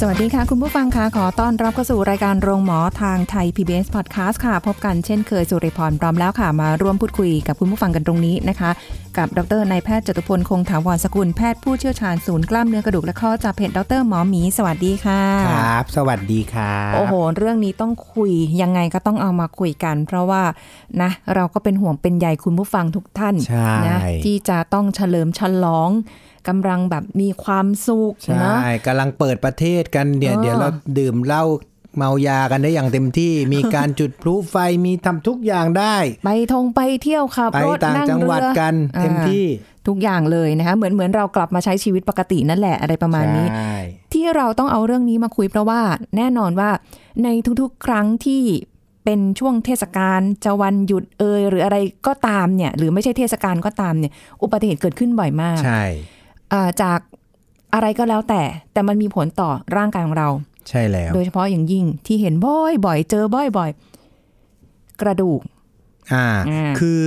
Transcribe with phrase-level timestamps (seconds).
[0.00, 8.70] สวัสดีค่ะ คุณผู้ฟังค่ะขอต้อนรับเข้าสู่รายการโรงหมอทางไทย PBS Podcast ค่ะ พบกันเช่นเคยสุริพรพร้อมแล้วค่ะ มาร่วมพูดคุยกับคุณผู้ฟังกันตรงนี้นะคะ
[9.18, 20.42] กับดรนายแพทย์จตุพลคงถาวรสกุลแพทย์ผู้เชี่ยวชาญศูนย์กล้ามเนื้อกระดูกและข้อจากเพจดรหมอหมีสวัสดีค่ะครับ สวัสดีครับโอ้โห เรื่องนี้ต้องคุยยังไงก็ต้องเอามาคุยกัน เพราะว่า
[21.02, 25.90] นะเราก็เป็นห่วงเป็นใยคุณผู้ฟังทุกท่านใช่นะที่จะต้องเฉลิมฉลอง
[26.48, 28.54] กำลังแบบมีความสุขใช่นะ
[28.86, 31.44] กำลังเปิดประเทศกันเดี๋ยวเออเดี๋ยวเราดื่มเหล้า
[31.98, 43.76] เมายากันได้อย่างเต็มที่ มีการจุดพลุไฟมีทำทุกอย่างได้ ไปทงไปเที่ยวขับไปรถต่างนั่งจังหวัดเรือกันเต็มที่อ่าทุกอย่างเลยนะคะเหมือนเหมือนเรากลับมาใช้ชีวิตปกตินั่นแหละอะไรประมาณนี้ใช่
[44.12, 45.80] ที่เราต้องเอาเรื่องนี้มาคุยเพราะว่า
[46.16, 46.70] แน่นอนว่า
[47.24, 47.28] ใน
[47.60, 48.42] ทุกๆ ครั้งที่
[49.04, 54.12] เป็นช่วงเทศกาลจะวันหยุดเอยหรืออะไรก็ตามเนี่ย หรือไม่ใช่เทศกาลก็ตามเนี่ย
[54.42, 55.84] อุบัติเหตุเกิดขึ้นบ่อยมาก ใช่
[56.52, 56.98] อ่าจาก
[57.74, 60.28] อะไรก็แล้วแต่ แต่มันมีผลต่อร่างกายของเรา
[60.68, 65.40] ใช่แล้ว โดยเฉพาะอย่างยิ่งที่เห็นบ่อยๆเจอบ่อยๆกระดูก
[66.12, 67.00] อ่าอ่าคือ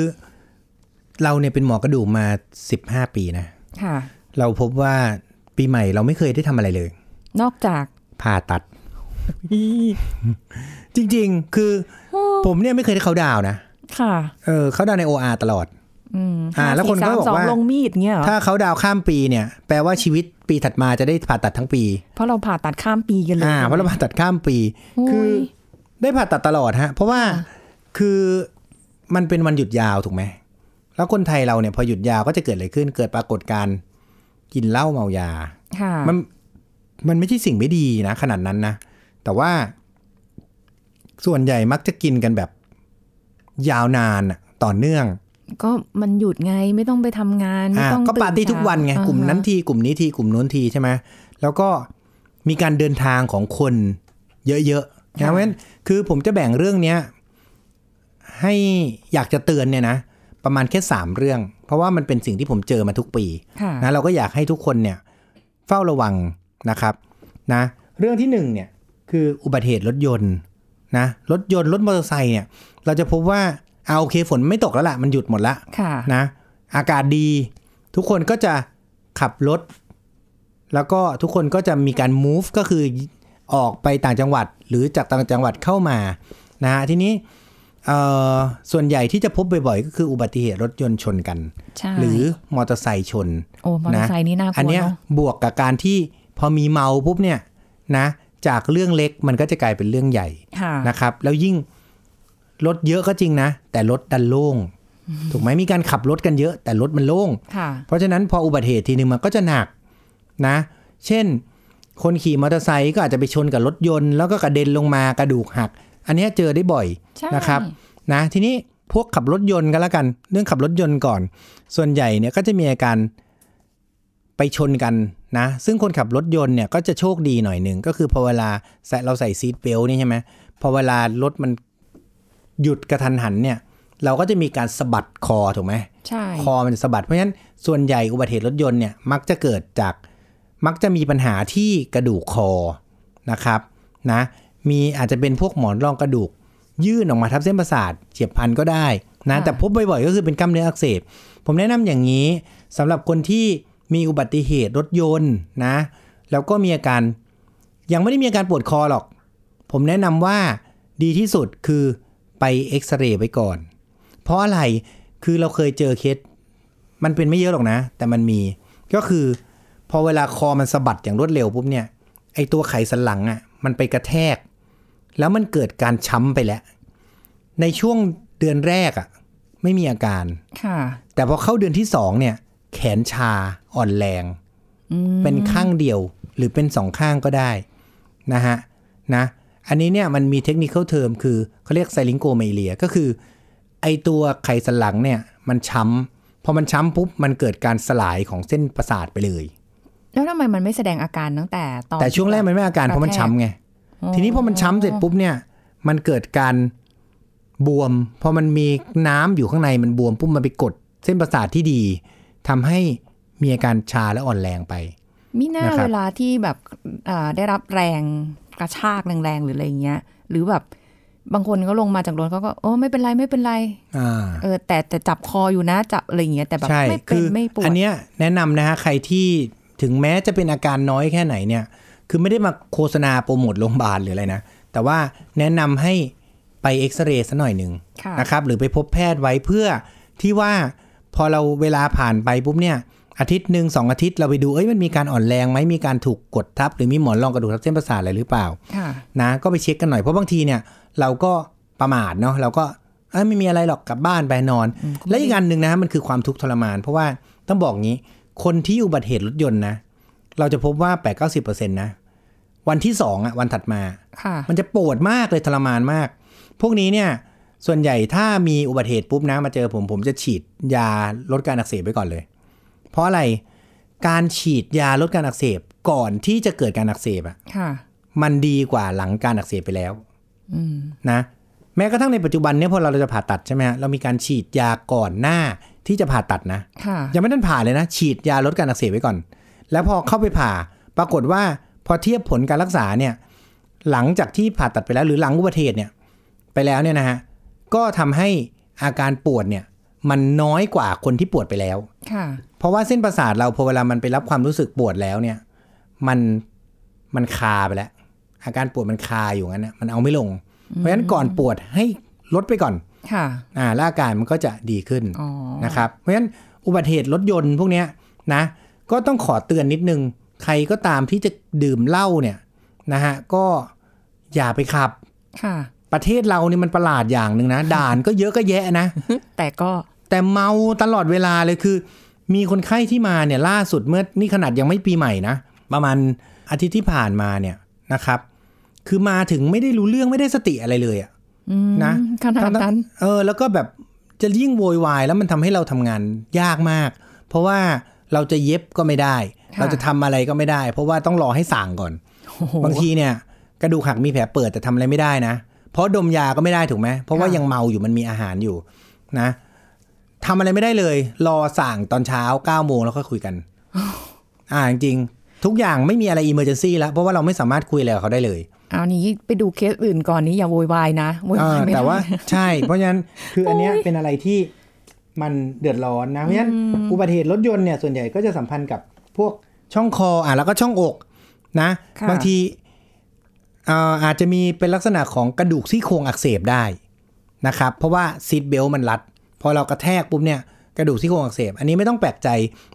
[1.23, 2.25] เราเนี่ยเป็นหมอกระดูกมา
[2.71, 3.45] 15ปีนะ
[3.81, 3.97] ค่ะ
[4.39, 4.95] เราพบว่า
[5.57, 6.89] ปีใหม่เราไม่เคยได้ทำอะไรเลย
[7.41, 7.83] นอกจาก
[8.21, 8.61] ผ่าตัด
[10.95, 11.71] จริง ๆ คือ
[12.45, 13.55] ผมเนี่ยไม่เคยได้เขาดาวน์นะ
[13.99, 14.13] ค่ะ
[14.45, 15.65] เออเขาดาวน์ใน OR ตลอด
[16.15, 21.83] อืมอ่า แล้วคนก็ห้บอกสี่สมสงว่าลงมีดเงี้ยเหรอถ้าเขาดาวน์ข้ามปีเนี่ย แปลว่าชีวิต ปีถัดมาจะได้ผ่าตัดทั้งปี
[22.15, 24.57] เพราะเราผ่าตัดข้ามปีกันเลยอ่าเพราะเราผ่าตัดข้ามปี
[24.97, 25.27] โอ้ยคือ
[26.01, 27.21] ได้ผ่าตัดตลอดฮะ เพราะว่า
[27.97, 28.19] คือ
[29.15, 30.23] มันเป็นวันหยุดยาวถูกไหม
[30.95, 33.75] แล้วคนไทยเราเนี่ยพอหยุดยาวก็จะเกิดอะไรขึ้น เกิดปรากฏการณ์
[34.53, 35.29] กินเหล้าเมายา
[35.79, 36.15] ค่ะมัน
[37.07, 38.73] มันไม่ใช่สิ่งไม่ดีนะ ขนาดนั้นนะ
[39.23, 39.51] แต่ว่า
[41.25, 42.49] ส่วนใหญ่มักจะกินกันแบบ
[43.69, 45.05] ยาวนานอะต่อเนื่อง
[45.63, 45.69] ก็
[46.01, 50.89] มันหยุดไงไม่ต้องไปทำงานไม่อ่าต้องก็ปาร์ตี้เช้ทุกวันไงอ่ากลุ่มนั้นทีกลุ่มนี้ทีกลุ่มนู้นทีใช่ไหม
[51.41, 51.69] แล้วก็
[52.49, 53.73] มีการเดินทางของคน
[54.47, 55.55] เยอะๆนะเพราะฉะนั้น
[55.87, 56.97] คือผมจะแบ่งเรื่องเนี้ย
[58.41, 58.53] ให้
[59.13, 59.97] อยากจะเตือนเนี่ยนะ
[60.43, 63.25] ประมาณแค่สามเรื่อง เพราะว่ามันเป็นสิ่งที่ผมเจอมาทุกปี
[63.61, 64.97] ค่ะนะเราก็อยากให้ทุกคนเนี่ย
[65.67, 66.13] เฝ้าระวัง
[66.69, 66.93] นะครับ
[67.53, 67.61] นะ
[67.99, 68.69] เรื่องที่หนึ่งเนี่ย
[69.11, 70.33] คืออุบัติเหตุรถยนต์
[70.97, 72.45] นะรถยนต์รถมอเตอร์ไซค์เนี่ย
[72.85, 73.41] เราจะพบว่า
[73.87, 76.23] เอาโอเคฝนไม่ตกแล้วล่ะ มันหยุดหมดละค่ะนะ
[76.75, 77.27] อากาศดี
[77.95, 78.53] ทุกคนก็จะ
[79.19, 79.61] ขับรถ
[80.73, 82.83] แล้วก็ทุกคนก็จะมีการ move ก็คือ
[83.55, 85.97] ออกไปต่างจังหวัดหรือจากต่างจังหวัดเข้ามา
[86.63, 87.11] นะฮะทีนี้
[87.87, 87.99] เอ่
[88.33, 88.37] อ
[88.71, 91.37] ส่วนใหญ่ที่จะพบบ่อยๆ ก็คืออุบัติเหตุรถยนต์ชนกัน
[91.77, 92.19] ใช่หรือ
[92.55, 93.27] มอเตอร์ไซค์ชน
[93.63, 95.97] โอ้มอเตอร์ไซค์นี่น่ากลัวอันเนี้ยเนาะบวกกับการที่
[96.37, 97.39] พอมีเมาปุ๊บเนี่ย
[97.97, 98.05] นะ
[98.47, 100.27] จากเรื่องเล็กมันก็จะกลายเป็นเรื่องใหญ่
[100.61, 101.55] ค่ะนะครับ แล้วยิ่ง
[102.65, 104.55] รถเยอะก็จริงนะ แต่รถดันโล่ง
[105.31, 109.67] ถูกไหมมีการขับรถกันเยอะ แต่รถมันโล่งค่ะเพราะฉะนั้นพออุบัติเหตุทีนึงมันก็จะหนัก
[110.47, 110.55] นะ
[111.07, 111.25] เช่น
[112.03, 115.69] คนขี่มอเตอร์ไซค์ก็อาจจะไปชนกับรถยนต์แล้วก็กระเด็นลงมากระดูกหัก
[116.07, 117.61] อันเนี้ยเจอได้บ่อยใช่นะครับ
[118.13, 118.53] นะทีนี้
[118.93, 121.21] พวกขับรถยนต์กันแล้วกัน เรื่องขับรถยนต์ก่อน
[121.75, 122.97] ส่วนใหญ่เนี่ยก็จะมีอาการ
[124.37, 124.93] ไปชนกัน
[125.37, 128.49] นะ ซึ่งคนขับรถยนต์เนี่ยก็จะโชคดีหน่อยหนึ่งก็คือพอเวลา
[128.87, 130.15] ใส่เราใส่ซีทเบลต์นี่ใช่ไหม
[130.61, 131.51] พอเวลารถมัน
[132.61, 133.57] หยุดกระทันหันเนี่ย
[134.03, 135.73] เราก็จะมีการสะบัดคอถูกไหม
[136.07, 137.33] ใช่คอมันสะบัดเพราะฉะนั้น
[137.65, 139.93] ส่วนใหญ่อุบัติเหตุรถยนต์เนี่ยมักจะเกิดจาก
[140.65, 142.51] มักจะมีปัญหาที่กระดูกคอ
[143.31, 143.59] นะครับ
[144.11, 144.21] นะ
[144.69, 146.29] มีอาจจะเป็นพวกหมอนรองกระดูก
[146.85, 148.85] ยื่นออกมาทับเส้นประสาทเฉียบพลันก็ได้
[149.29, 150.99] นะแต่พบบ่อยๆ ก็คือเป็นกล้ามเนื้ออักเสบ
[151.45, 152.27] ผมแนะนำอย่างนี้
[152.77, 153.45] สำหรับคนที่
[153.93, 155.33] มีอุบัติเหตุรถยนต์
[155.65, 155.75] นะ
[156.31, 157.01] แล้วก็มีอาการ
[157.93, 159.05] ยังไม่ได้มีอาการปวดคอหรอก
[159.71, 160.37] ผมแนะนำว่า
[161.03, 161.83] ดีที่สุดคือ
[162.41, 163.57] ไปเอ็กซเรย์ไว้ก่อน
[164.23, 164.59] เพราะอะไร
[165.23, 166.17] คือเราเคยเจอเคส
[167.03, 168.41] มันเป็นไม่เยอะหรอกนะ แต่มันมี
[168.95, 169.25] ก็คือ
[169.89, 171.85] พอเวลาคอมันสะบัดอย่างรวดเร็วปุ๊บเนี่ย
[172.35, 174.37] ไอตัวไขสันหลังอะ่ะมันไปกระแทก
[175.19, 176.61] แล้วมันเกิดการช้ำไปแล้ว
[177.61, 177.97] ในช่วง
[178.39, 179.07] เดือนแรกอะ่ะ
[179.63, 180.25] ไม่มีอาการ
[180.63, 180.77] ค่ะ
[181.15, 182.35] แต่พอเข้าเดือนที่สองเนี่ย
[182.73, 183.31] แขนชา
[183.75, 184.23] อ่อนแรง
[184.91, 185.99] อืมเป็นข้างเดียว
[186.37, 187.51] หรือเป็นสองข้างก็ได้
[188.33, 188.55] นะฮะ
[189.15, 189.23] นะ
[189.71, 193.09] อันนี้เนี่ยมันมีเทคนิคเทอมคือเขาเรียกไซลิงโกเมเลียก็คือ
[193.81, 195.19] ไอตัวไขสันหลังเนี่ย
[195.49, 199.43] มันช้ำพอมันช้ำปุ๊บมันเกิดการสลายของเส้นประสาทไปเลย
[200.13, 203.47] แล้วทำไมมันไม่แสดงอาการตั้งแต่ตอนแต่ช่วงแรกมันไม่อาการกระแทกเพราะมันช้ำไง
[204.15, 205.35] ทีนี้พอมันช้ำเสร็จปุ๊บเนี่ย
[205.87, 206.55] มันเกิดการ
[207.67, 207.91] บวม
[208.21, 208.67] พอมันมี
[209.07, 210.73] น้ำอยู่ข้างในมันบวมปุ๊บมันไปกด
[211.05, 211.81] เส้นประสาทที่ดี
[212.47, 212.79] ทำให้
[213.41, 214.73] มีอาการชาและอ่อนแรงไป
[215.39, 216.57] มิหน้านะครับเวลาที่แบบ
[217.09, 218.01] อ่าได้รับแรง
[218.61, 219.99] กระชากแรงๆหรืออะไรเงี้ย
[220.29, 220.63] หรือแบบ
[221.33, 223.53] บางคนก็ลงมาจากรถเขาก็โอ้ไม่เป็นไรไม่เป็นไร
[223.97, 229.27] อ่าเออ แต่แต่จับคออยู่นะจับอะไรเงี้ยแต่แบบใช่ไม่เป็คืนอไม่ปวดอันเนี้ยแนะนำนะฮะใครที่
[229.81, 231.63] ถึงแม้จะเป็นอาการน้อยแค่ไหนเนี่ย
[232.09, 234.41] คือไม่ได้มาโฆษณาโปรโมทโรงพยาบาลหรืออะไรนะ
[234.71, 234.97] แต่ว่า
[235.39, 235.93] แนะนำให้
[236.61, 237.71] ไปเอ็กซเรย์สัหน่อยหนึ่ง
[238.03, 239.67] ค่ะนะครับ หรือไปพบแพทย์ไว้เพื่อ
[240.21, 240.51] ที่ว่า
[241.15, 242.77] พอเราเวลาผ่านไปปุ๊บเนี่ย
[243.21, 248.45] อาทิตย์หนึ่งสองอาทิตย์เราไปดูเอ้ยมันมีการอ่อนแรงไหมมีการถูกกดทับ หรือมีหมอนรองกระดูกทับเส้นประสาทอะไรหรือเปล่า
[248.75, 248.87] ค่ะ
[249.21, 250.59] นะก็ไปเช็คกันหน่อยเพราะบางทีเนี่ย
[250.99, 251.31] เราก็
[251.79, 252.63] ประมาทเนาะเราก็
[253.11, 254.67] เอ้ยไม่มีอะไรหรอกกลับบ้านไปนอน
[255.09, 257.05] และอีกอันหนึ่งนะมันคือความทุกข์ทรมาน เพราะว่า
[257.47, 257.97] ต้องบอกงี้
[258.43, 259.75] คนที่อุบัติเหตุรถยนต์นะ
[260.39, 261.21] เราจะพบว่า8 9
[261.61, 261.89] 0นะ
[262.69, 263.81] วันที่สองอะวันถัดมา
[264.21, 266.07] ค่ะมันจะปวดมากเลยทรมานมาก
[266.61, 267.09] พวกนี้เนี่ย
[267.67, 270.41] ส่วนใหญ่ถ้ามีอุบัติเหตุปุ๊บนะมาเจอผมผมจะฉีด
[270.75, 270.89] ยา
[271.31, 272.23] ลดการอักเสบไว้ก่อนเลย
[272.91, 273.21] เพราะอะไร
[274.07, 277.69] การฉีดยาลดการอักเสบก่อนที่จะเกิดการอักเสบอะค่ะ
[278.21, 279.93] มันดีกว่าหลังการอักเสบไปแล้ว
[280.53, 280.77] อืม
[281.11, 281.19] นะ
[281.77, 285.39] แม้กระทั่งในปัจจุบันเนี่ยพอเราจะผ่าตัดใช่ไหมฮะเรามีการฉีดยาก่อนหน้า
[285.87, 289.17] ที่จะผ่าตัดนะค่ะยังไม่ทันผ่าเลยนะ ฉีดยาลดการอักเสบไว้ก่อน
[289.71, 290.51] แล้วพอเข้าไปผ่า
[290.97, 291.41] ปรากฏว่า
[291.85, 293.13] พอเทียบผลการรักษาเนี่ย
[293.91, 295.89] หลังจากที่ผ่าตัดไปแล้ว หรือหลังอุบัติเหตุเนี่ย
[296.53, 297.17] ไปแล้วเนี่ยนะฮะ
[297.75, 298.29] ก็ทำให้
[298.83, 299.63] อาการปวดเนี่ย
[300.09, 301.77] มันน้อยกว่าคนที่ปวดไปแล้ว
[302.11, 302.25] ค่ะ
[302.59, 305.37] เพราะว่าเส้นประสาทเราพอเวลามันไปรับความรู้สึกปวดแล้วเนี่ย
[306.07, 306.19] มัน
[307.15, 307.89] มันคาไปแล้ว
[308.43, 310.27] อาการปวดมันคาอยู่งั้นนะมันเอาไม่ลง
[310.75, 311.85] เพราะฉะนั้นก่อนปวดให้
[312.35, 312.73] ลดไปก่อน
[313.11, 313.25] ค่ะ
[313.57, 315.29] อ่าแล้วอาการมันก็จะดีขึ้นอ๋อ
[315.65, 316.27] นะครับ เพราะฉะนั้น
[316.65, 317.85] อุบัติเหตุรถยนต์พวกเนี้ย
[318.33, 318.41] นะ
[318.91, 320.01] ก็ต้องขอเตือนนิดนึง
[320.43, 321.31] ใครก็ตามที่จะ
[321.63, 322.37] ดื่มเหล้าเนี่ย
[322.93, 323.45] นะฮะก็
[324.35, 324.91] อย่าไปขับ
[325.43, 325.55] ค่ะ
[325.93, 328.87] ประเทศเรานี่มันประหลาดอย่างหนึ่งนะ ด่านก็เยอะก็แยะนะ
[329.37, 329.71] แต่ก็
[330.11, 330.49] แต่เมา
[330.83, 331.75] ตลอดเวลาเลยคือ
[332.33, 335.35] มีคนไข้ที่มาเนี่ยล่าสุดเมื่อนี่ขนาดยังไม่ปีใหม่นะ
[335.73, 335.97] ประมาณ
[336.51, 337.55] อาทิตย์ที่ผ่านมาเนี่ย
[337.93, 338.19] นะครับ
[338.87, 341.11] คือมาถึงไม่ได้รู้เรื่องไม่ได้สติอะไรเลยอะ
[341.51, 341.93] อืมนะ
[342.25, 343.67] ขนาดนั้นเออ แล้วก็แบบ
[344.21, 346.01] จะยิ่งโวยวายแล้วมันทำให้เราทำงาน
[346.39, 346.89] ยากมาก
[347.29, 347.59] เพราะว่า
[348.13, 349.17] เราจะเย็บก็ไม่ได้
[349.55, 351.93] ค่ะเราจะทำอะไรก็ไม่ได้ เพราะว่าต้องรอให้สั่งก่อน
[352.27, 353.13] โอ้โหบางทีเนี่ย
[353.61, 355.33] กระดูกหักมีแผลเปิดแต่ทำอะไรไม่ได้นะ
[355.71, 358.55] เพราะดมยาก็ไม่ได้ถูกไหมเพราะว่าค่ะยังเมาอยู่มันมีอาหารอยู่
[359.19, 359.27] นะ
[360.25, 363.35] ทำอะไรไม่ได้เลย รอสั่งตอนเช้า9ก้าโมงแล้วก็คุยกัน
[364.53, 368.39] อ่าจริงๆทุกอย่างไม่มีอะไร emergency แล้วเพราะว่าเราไม่สามารถคุยอะไรกับเขาได้เลย
[368.71, 371.97] เอานี้ไปดูเคสอื่นก่อนนี้อย่าโวยวายนะโวยวายเออไม่ได้แต่ว่า
[372.31, 372.99] ใช่ เพราะฉะนั้น
[373.33, 374.39] คืออันเนี้ยเป็นอะไรที่
[375.21, 376.51] มันเดือดร้อนนะ เพราะฉะนั้น
[376.91, 378.81] อุบัติเหตุรถยนต์เนี่ยส่วนใหญ่ก็จะสัมพันธ์กับ
[379.17, 379.31] พวก
[379.73, 380.95] ช่องคออะแล้วก็ช่องอก
[381.61, 382.35] นะค่ะบางที
[383.67, 386.63] เอ่ออาจจะมีเป็นลักษณะของกระดูกซี่โครงอักเสบได้
[387.47, 389.01] นะครับ เพราะว่า seat belt มันรัด
[389.41, 390.39] พอเรากระแทกปุ๊บเนี่ย
[390.77, 392.29] กระดูกซี่โครงอักเสบ อันนี้ไม่ต้องแปลกใจ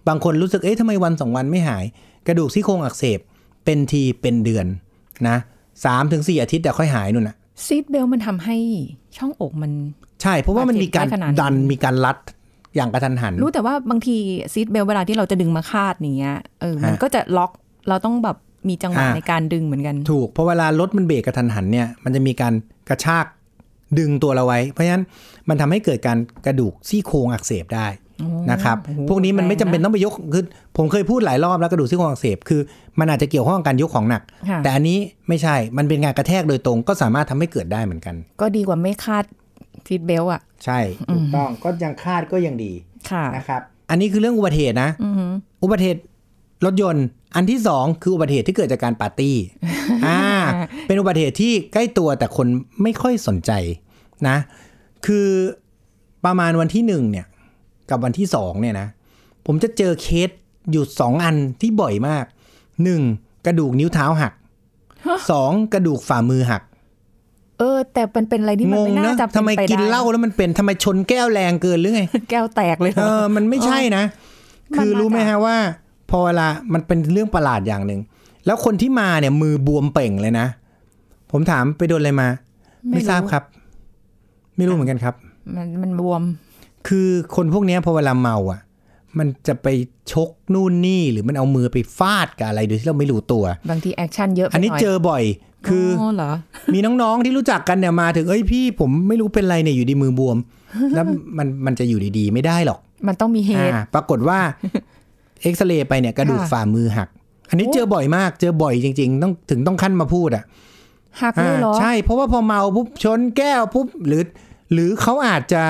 [0.09, 1.85] บางคนรู้สึกเอ๊ะทำไมวันสองวันไม่หาย
[2.27, 3.19] กระดูกซี่โครงอักเสบ
[3.65, 4.67] เป็นทีเป็นเดือน
[5.29, 5.37] นะ
[5.85, 7.37] สามถึงสี่อาทิตย์แต่ค่อยหายนู่นนะ
[7.67, 8.57] seat belt มันทำให้
[9.17, 9.73] ช่องอกมัน
[10.23, 12.17] ใช่ เพราะว่ามันมีการบาดเจ็บได้ขนาดนั้นดันมีการรัด
[12.77, 14.17] อย่างกระทันหัน รู้แต่ว่าบางที
[14.53, 17.51] seat belt เวลาที่เราจะดึงมาคาดอย่างเงี้ยเออมันฮะก็จะล็อก
[17.89, 18.37] เราต้องแบบ
[18.69, 22.55] มีจังหวะอ่าในการดึงเหมือนกัน ถูกเพราะเวลารถมันเบรกกระทันหันเนี่ยมันจะมีการ
[22.89, 23.25] กระชาก
[23.99, 25.05] ดึงตัวเราไว้ เพราะฉะนั้น
[25.49, 27.87] มันทำให้เกิดการกระดูกซี่โครงอักเสบได้
[28.51, 30.45] นะครับโอ้โหพวกนี้มันไม่จำเป็นแรงนะต้องไปยกคือ
[30.77, 32.61] ผมเคยพูดหลายรอบแล้วกระดูกซี่โครงอักเสบคือ
[32.99, 39.25] มันอาจจะเกี่ยวข้องกับการยกของหนักค่ะแต่อันนี้ไม่ใช่มันเป็นการกระแทกโดยตรง ก็สามารถทำให้เกิดได้เหมือนกัน ก็ดีกว่าไม่คาด
[39.87, 40.79] seat belt อะ ใช่
[41.15, 42.73] ถูกต้องก็ยังคาดก็ยังดี
[43.11, 46.01] ค่ะนะครับ อันนี้คือเรื่องอุบัติเหตุนะอือหืออุบัติเหตุ
[46.65, 49.37] รถยนต์ อันที่สองคืออุบัติเหตุที่เกิดจากการปาร์ตี้
[50.07, 50.21] อ่า
[50.87, 52.47] เป็นอุบัติเหตุที่ใกล้ตัวแต่คน
[52.83, 53.53] ไม่ค่อยสนใจ
[54.29, 54.37] นะ
[55.07, 55.29] คือ
[56.25, 57.27] ประมาณวันที่หนึ่งเนี่ย
[57.91, 58.89] กับวันที่สองเนี่ยนะ
[59.47, 60.31] ผมจะเจอเคส
[60.71, 62.25] อยู่สองอันที่บ่อยมาก
[62.85, 63.01] หนึ่ง
[63.47, 64.33] กระดูกนิ้วเท้าหัก
[65.31, 66.63] สองกระดูกฝ่ามือหัก
[67.59, 74.05] เออ แต่มันเป็นอะไรที่มันงงไม่น่านะจะเป็ทำไมปกินด้เหล้าแล้วมันเป็นทำไมชนแก้วแรงเกินหรือไง แก้วแตกเลยเหรเอออ มันไม่ใช่นะ
[74.73, 75.57] มันคือรู้ไหมมาจากฮะว่า
[76.11, 78.01] พอเวลามันเป็นเรื่องประหลาดอย่างหนึ่ง
[78.47, 80.47] แล้วคนที่มาเนี่ยมือบวมเป่งเลยนะ
[81.33, 82.29] ผมถามไปโดนอะไรมา
[82.91, 83.45] ไม่ทราบครับ
[84.57, 85.15] ไม่รู้เหมือนกันครับ
[85.57, 86.23] มันมันบวม
[86.89, 88.61] คือคนพวกเนี้ยพอเวลาเมาอะ
[89.19, 89.67] มันจะไป
[90.13, 95.23] ชกนู่นนี่หรือมันเอามือไปฟาดกับอะไรโดยที่เราไม่รู้ตัว บางที action เยอะไปอันนี้หน่อยเจอบ่อย
[95.69, 96.33] คือออเหรอ
[96.73, 100.37] มีน้องๆที่รู้จักกันเนี่ยมาถึงเอ้ยพี่ผมไม่รู้เป็นไรเนี่ยอยู่ดีมือบวม
[100.95, 101.05] แล้ว
[101.39, 104.39] มันมันจะอยู่ดีๆ ไม่ได้หรอกมันต้องมีเหตุอ่าปรากฏว่า
[105.43, 107.09] เอ็กซเรย์ไปเนี่ยกระดูกค่ะฝ่ามือหัก
[107.51, 110.45] อันนี้เจอบ่อยมากเจอบ่อยจริง ๆ ต้องถึงต้องขั้นมาพูดอะ
[111.23, 114.23] หักเลยเหรออ่าใช่เพราะว่าพอเมาปุ๊บชนแก้วปุ๊บหรือ
[114.73, 115.63] หรือเขาอาจจะ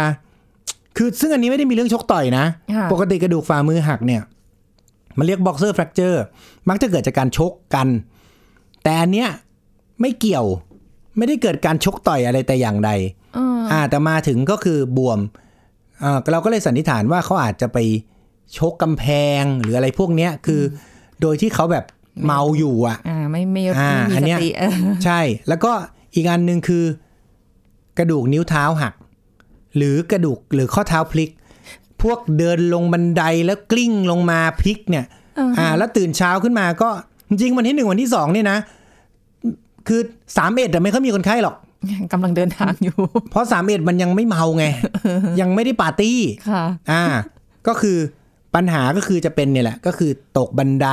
[0.97, 2.45] คือซึ่งอันนี้ไม่ได้มีเรื่องชกต่อยนะ
[2.77, 4.23] ค่ะปกติกระดูกฝ่ามือหักเนี่ย
[5.19, 6.23] มันเรียก boxer fracture
[6.69, 7.89] มักจะเกิดจากการชกกัน
[8.83, 9.29] แต่อันเนี้ย
[10.01, 10.47] ไม่เกี่ยว
[11.17, 12.91] ไม่ได้เกิดการชกต่อยอะไรแต่อย่างใด
[13.35, 15.19] เอออ่าแต่มาถึงก็คือบวม
[16.03, 17.79] อ่าเราก็เลยสันนิษฐานว่าเขาอาจจะไป
[18.57, 19.05] ชกกำแพ
[19.41, 20.77] งหรืออะไรพวกเนี้ยคืออ
[21.21, 21.85] โดยที่เขาแบบ
[22.25, 24.73] เมาอยู่อะอ่าไม่ไม่อ่าไม่มีอันสเนี้ยติเออ
[25.05, 25.73] ใช่ แล้วก็
[26.15, 26.85] อีกอันหนึ่งคือ
[27.99, 28.95] กระดูกนิ้วเท้าหัก
[29.77, 31.31] หรือกระดูกหรือข้อเท้าพลิก
[32.03, 35.05] พวกเดินลงบันไดแล้วกลิ้งลงมาพลิกเนี่ย
[35.59, 36.89] อ่า แล้วตื่นเช้าขึ้นมาก็
[37.29, 38.59] จริงๆวันที่หนึ่งวันที่สองเนี่ยนะ
[39.89, 40.01] คือ
[40.37, 41.57] สามเอ็ดแต่ไม่ค่อยมีคนไข้หรอก
[42.13, 42.97] กำลังเดินทางอยู่
[43.31, 44.65] เพราะสามเอ็ดมันยังไม่เมาไง
[45.41, 46.19] ยังไม่ได้ปาร์ตี้
[46.51, 47.03] ค่ะ อ่า
[47.67, 47.99] ก็คือ
[48.55, 50.89] ปัญหาก็คือจะเป็นเนี่ยแหละ ก็คือตกบันได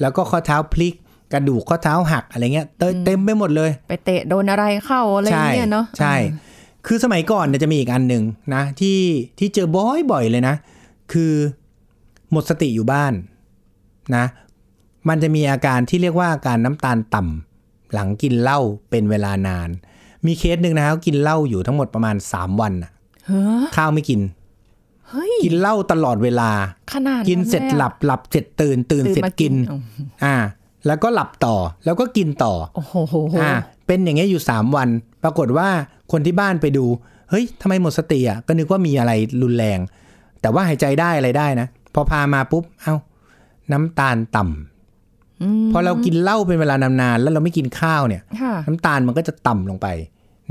[0.00, 0.94] แล้วก็ข้อเท้าพลิก
[1.32, 6.14] กระดูกข้อเท้าหักอะไรเงี้ยเต็มเต็มไปหมดเลย ไปเตะโดนอะไรเข้าอะไรอย่างเงี้ยเนาะใช่
[6.86, 8.22] คือสมัยก่อนเนี่ยจะมีอีกอันหนึ่ง
[8.54, 8.98] นะ ที่
[9.38, 10.54] ที่เจอบ่อยๆเลยนะ
[11.12, 11.32] คือ
[12.32, 13.12] หมดสติอยู่บ้าน
[14.16, 14.24] นะ
[15.08, 19.68] มันจะมีอาการที่เรียกว่าอาการน้ำตาลต่ำหลังกินเหล้าเป็นเวลานาน
[20.26, 22.90] มีเคสหนึ่งนะเขากินเหล้าอยู่ทั้งหมดประมาณ 3 วันน่ะ
[23.26, 24.45] เฮ้อข้าวไม่กินเฮ้ย
[25.44, 26.50] กินเหล้าตลอดเวลา
[26.92, 29.78] ขนาดกินเสร็จลยอะหลับหลับเสร็จตื่นตื่นตื่นเสร็จมากินอ๋อ
[30.24, 30.36] อ่า
[30.86, 33.52] แล้วก็หลับต่อแล้วก็กินต่อ โอ้โหอ่า
[33.86, 34.88] เป็นอย่างเงี้ยอยู่3วัน
[35.22, 35.68] ปรากฏว่า
[36.12, 36.84] คนที่บ้านไปดู
[37.30, 39.78] เฮ้ยทำไมหมดสติอะก็นึกว่ามีอะไรรุนแรง
[40.40, 42.94] แต่ว่าหายใจได้อะไรได้นะ พอพามาปุ๊บ เอ้า
[43.72, 49.86] น้ำตาลต่ำอืมพอเรากินเหล้าเป็นเวลานานๆแล้วเราไม่กินข้าวเนี่ยค่ะน้ำตาลมันก็จะต่ำลงไป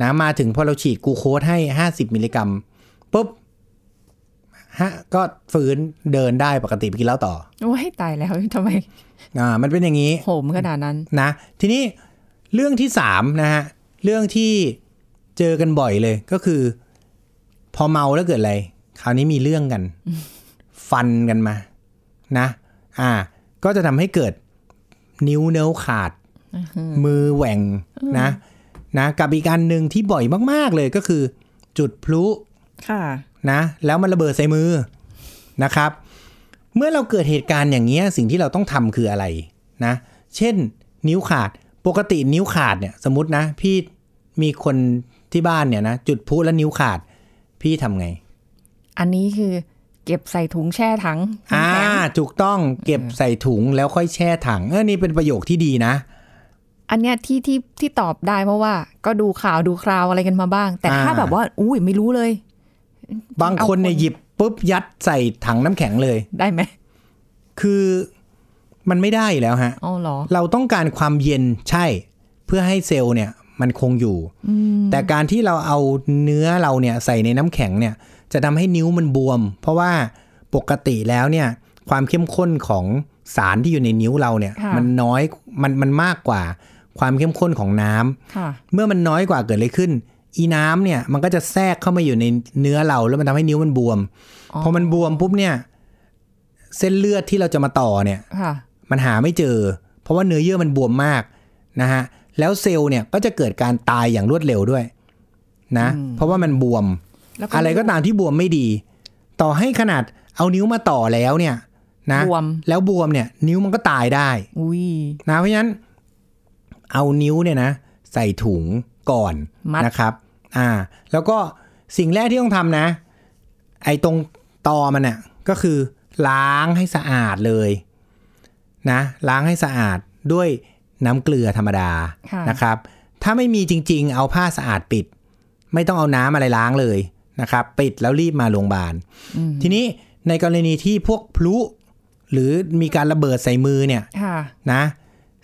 [0.01, 1.57] นะมาถึงพอเราฉีดกลูโคสให้
[1.87, 2.49] 50มิลลิกรัม
[3.13, 3.27] ปุ๊บ
[4.81, 5.21] ฮะก็
[5.53, 5.77] ฟื้น
[6.13, 8.69] เดินได้ปกติไปกินเหล้าต่อโอ้ยตายแล้วทำไม
[9.39, 11.29] อ่ามันเป็นอย่างนี้โหมขนาดนั้นนะ
[11.59, 11.81] ทีนี้
[12.55, 13.63] เรื่องที่สามนะฮะ
[14.03, 14.51] เรื่องที่
[15.37, 16.61] เจอกันบ่อยเลยก็คือ
[17.75, 18.53] พอเมาแล้วเกิดอะไร
[19.01, 19.81] คราวนี้มีเรื่องกัน
[20.89, 21.55] ฟันกันมา
[22.37, 22.47] นะ
[22.99, 23.11] อ่า
[23.63, 24.33] ก็จะทำให้เกิด
[25.27, 26.11] นิ้วเนื้อขาด
[27.03, 27.59] มือแหว่ง
[28.19, 28.27] นะ
[28.99, 31.21] นะ กับอีกอันหนึ่งที่บ่อยมาก ๆเลยก็คือ
[31.77, 32.23] จุดพลุ
[32.87, 33.01] ค่ะ
[33.51, 34.69] นะ แล้วมันระเบิดใส่มือ
[35.63, 35.91] นะครับ
[36.75, 39.25] เมื่อเราเกิดเหตุการณ์อย่างเงี้ยสิ่งที่เราต้องทำคืออะไร
[39.85, 39.93] นะ
[40.35, 40.55] เช่น
[41.07, 41.49] นิ้วขาด
[41.87, 43.75] ปกตินิ้วขาดเนี่ยสมมตินะ พี่
[44.41, 44.75] มีคน
[45.31, 46.99] ที่บ้านเนี่ยนะจุดพลุแล้วนิ้วขาด
[47.61, 48.07] พี่ทำไง
[48.99, 49.53] อันนี้คือ
[50.05, 51.19] เก็บใส่ถุงแช่ถัง
[51.53, 55.93] อ่าน้ำแข็งถูกต้องเก็บใส่ถุงแล้วค่อยแช่ถังเออนี่เป็นประโยคที่ดีนะ
[56.89, 58.73] อันเนี้ยที่ที่ที่ตอบได้เพราะว่า
[59.05, 62.31] ก็ดูข่าวดูคราวอะไรกันมาบ้าง แต่ถ้าอ่าแบบว่า อุ้ยไม่รู้เลย
[63.41, 66.61] บางคนเนี่ยเอาคนหยิบปุ๊บยัดใส่ถังน้ำแข็งเลย ได้ไหม
[67.61, 67.83] คือ
[68.89, 71.85] มันไม่ได้อยู่แล้วฮะอ๋อเหรอ เราต้องการความเย็นใช่
[72.45, 73.29] เพื่อให้เซลล์เนี่ย
[73.61, 74.17] มันคงอยู่
[74.91, 75.77] แต่การที่เราเอา
[76.23, 77.93] เนื้อเราเนี่ยใส่ในน้ำแข็งเนี่ย
[78.33, 79.91] จะทำให้นิ้วมันบวม เพราะว่า
[80.55, 81.47] ปกติแล้วเนี่ย
[81.89, 82.85] ความเข้มข้นของ
[83.35, 85.21] สารที่อยู่ในนิ้วเราเนี่ยค่ะมันน้อย
[85.61, 86.41] มันมันมากกว่า
[86.99, 89.91] ความเข้มข้นของน้ำค่ะเมื่อมันน้อยกว่าเกิดอะไรขึ้น
[90.37, 92.25] อีน้ำเนี่ยมันก็จะแทรกเข้ามาอยู่ใน
[92.61, 93.99] เนื้อเราแล้วมันทำให้นิ้วมันบวม
[94.53, 95.53] อ๋อพอมันบวมปุ๊บเนี่ย
[96.77, 98.51] เส้นเลือดที่เราจะมาต่อเนี่ยค่ะ
[98.91, 99.57] มันหาไม่เจอ
[100.01, 101.23] เพราะว่าเนื้อเยื่อมันบวมมาก
[101.81, 102.01] นะฮะ
[102.39, 104.83] แล้วเซลล์เนี่ยก็จะเกิดการตายอย่างรวดเร็วด้วย
[105.79, 106.85] นะ เพราะว่ามันบวม
[107.37, 108.67] แล้วอะไรก็ตามที่บวมไม่ดี
[109.41, 110.03] ต่อให้ขนาด
[110.35, 111.55] เอานิ้วมาต่อแล้วเนี่ย
[112.13, 114.85] นะบวมแล้วบวมเนี่ย นิ้วมันก็ตายได้อุ้ย
[115.29, 115.69] นะเพราะฉะนั้น
[116.93, 117.71] เอานิ้วเนี่ยนะ
[118.13, 118.63] ใส่ถุง
[119.11, 119.33] ก่อน
[119.73, 120.13] มัดนะครับ
[120.57, 120.69] อ่า
[121.11, 121.37] แล้วก็
[121.97, 122.87] สิ่งแรกที่ต้องทำนะ
[123.85, 124.17] ไอ้ตรง
[124.67, 125.17] ตอมันน่ะ
[125.49, 125.77] ก็คือ
[126.27, 127.69] ล้างให้สะอาดเลย
[128.91, 129.97] นะล้างให้สะอาด
[130.33, 130.47] ด้วย
[131.05, 131.91] น้ำเกลือธรรมดา
[132.31, 132.77] ค่ะนะครับ
[133.23, 135.05] ถ้าไม่มีจริง ๆ เอาผ้าสะอาดปิด
[135.73, 136.99] ไม่ต้องเอาน้ำอะไรล้างเลย
[137.41, 138.93] นะครับ ปิดแล้วรีบมาโรงพยาบาล
[139.61, 139.85] ทีนี้
[140.27, 141.57] ในกรณีที่พวกพลุ
[142.31, 144.37] หรือมีการระเบิดใส่มือเนี่ยค่ะ
[144.71, 144.81] นะ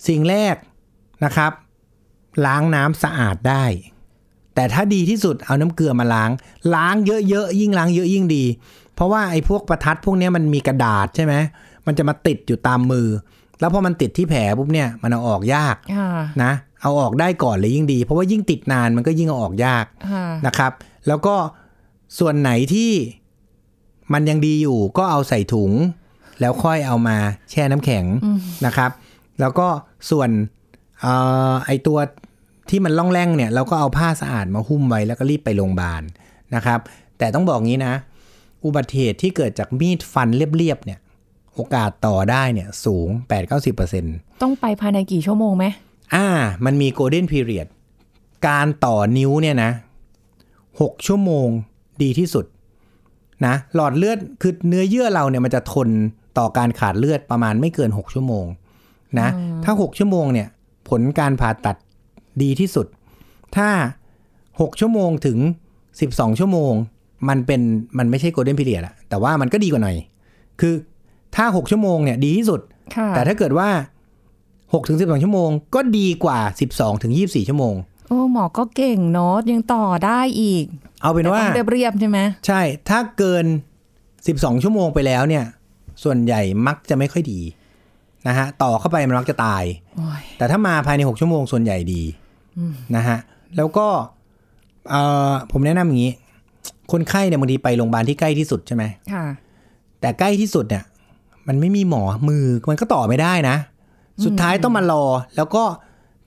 [0.08, 0.56] สิ่งแรก
[1.25, 1.51] นะครับ
[2.46, 3.63] ล้างน้ำสะอาดได้
[4.55, 6.31] แต่ถ้าดีที่สุดเอาน้ำเกลือมาล้าง
[6.75, 6.96] ล้าง
[7.29, 8.46] เยอะๆยิ่งล้างเยอะยิ่งดี
[8.96, 11.34] เพราะว่าไอ้พวกประทัดพวกเนี้ยมันมีกระดาษใช่ไหม
[11.86, 13.08] มันจะมาติดอยู่ตามมือ
[13.60, 16.10] แล้วพอมันติดที่แผลปุ๊บเนี่ยมันเอาออกยากค่ะ
[16.43, 20.72] นะเอาออกได้ก่อนเลยยิ่งดี เพราะว่ายิ่งติดนานมันก็ยิ่งเอาออกยากค่ะนะครับ
[21.08, 21.36] แล้วก็
[22.20, 22.91] ส่วนไหนที่
[24.13, 25.72] มันยังดีอยู่ก็เอาใส่ถุง
[26.39, 27.17] แล้วค่อยเอามา
[27.51, 28.05] แช่น้ำแข็ง
[28.65, 28.91] นะครับ
[29.39, 29.67] แล้วก็
[30.10, 30.29] ส่วน
[31.01, 31.13] เอ่
[31.51, 31.98] อไอตัว
[32.72, 36.04] ที่มันล่องแร่งเนี่ยเราก็เอาผ้าสะอาดมาหุ้มไว้แล้วก็รีบไปโรงพยาบาล
[36.56, 36.80] นะครับ
[37.18, 37.94] แต่ต้องบอกงี้นะ
[38.66, 41.00] อุบัติเหตุที่เกิดจากมีดฟันเรียบๆเนี่ย
[41.56, 43.10] โอกาสต่อได้เนี่ยสูง
[43.75, 45.66] 8-90%ต้องไปภายในกี่ชั่วโมงไหม
[46.13, 46.28] อ่า
[46.66, 47.68] มันมี golden period
[48.48, 49.72] การต่อนิ้วเนี่ยนะ
[50.42, 51.48] 6ชั่วโมง
[52.01, 52.46] ดีที่สุด
[53.46, 55.90] นะหลอดเลือดคือเนื้อเยื่อเราเนี่ยมันจะทน
[56.38, 58.46] ต่อการขาดเลือดประมาณไม่เกิน 6 ชั่วโมง
[59.20, 59.30] นะ
[59.63, 60.48] ถ้า 6 ชั่วโมงเนี่ย
[60.90, 61.78] ผลการผ่าตัด
[62.42, 62.88] ดีที่สุด
[63.58, 63.70] ถ้า
[64.32, 65.38] 6 ชั่วโมงถึง
[65.90, 66.74] 12 ชั่วโมง
[67.30, 67.62] มันเป็น
[67.98, 69.98] มันไม่ใช่ golden period อะแต่ว่ามันก็ดีกว่าหน่อย
[70.60, 70.74] คือ
[71.36, 72.62] ถ้า 6 ชั่วโมงเนี่ยดีที่สุด
[72.96, 73.70] ค่ะแต่ถ้าเกิดว่า
[74.36, 76.40] 6ถึง12 ชั่วโมง ก็ดีกว่า
[76.72, 77.76] 12ถึง24 ชั่วโมง
[78.08, 80.66] โอ้หมอก็เก่งเนาะยังต่อได้อีก
[81.02, 83.46] เอาเป็นว่าแต่ต้องเรียบๆใช่ไหมใช่ ถ้าเกิน
[84.04, 85.46] 12 ชั่วโมงไปแล้วเนี่ย
[86.04, 87.40] ส่วนใหญ่มักจะไม่ค่อยดี
[88.28, 89.64] นะฮะต่อเข้าไปมันมักจะตาย
[89.98, 92.02] โอ้ยแต่ถ้ามาภายใน 6 ชั่วโมงส่วนใหญ่ดี
[92.96, 93.17] นะฮะ
[93.58, 93.88] แล้วก็
[94.89, 96.13] เอ่อผมแนะนำอย่างนี้
[96.91, 99.25] คนไข้เนี่ยบางทีไปโรงพยาบาลที่ใกล้ที่สุดใช่ไหมค่ะ
[100.01, 100.84] แต่ใกล้ที่สุดเนี่ย
[101.48, 103.58] มันไม่มีหมอมือมันก็ต่อไม่ได้นะ
[104.25, 105.03] สุดท้ายต้องมารอ
[105.36, 105.63] แล้วก็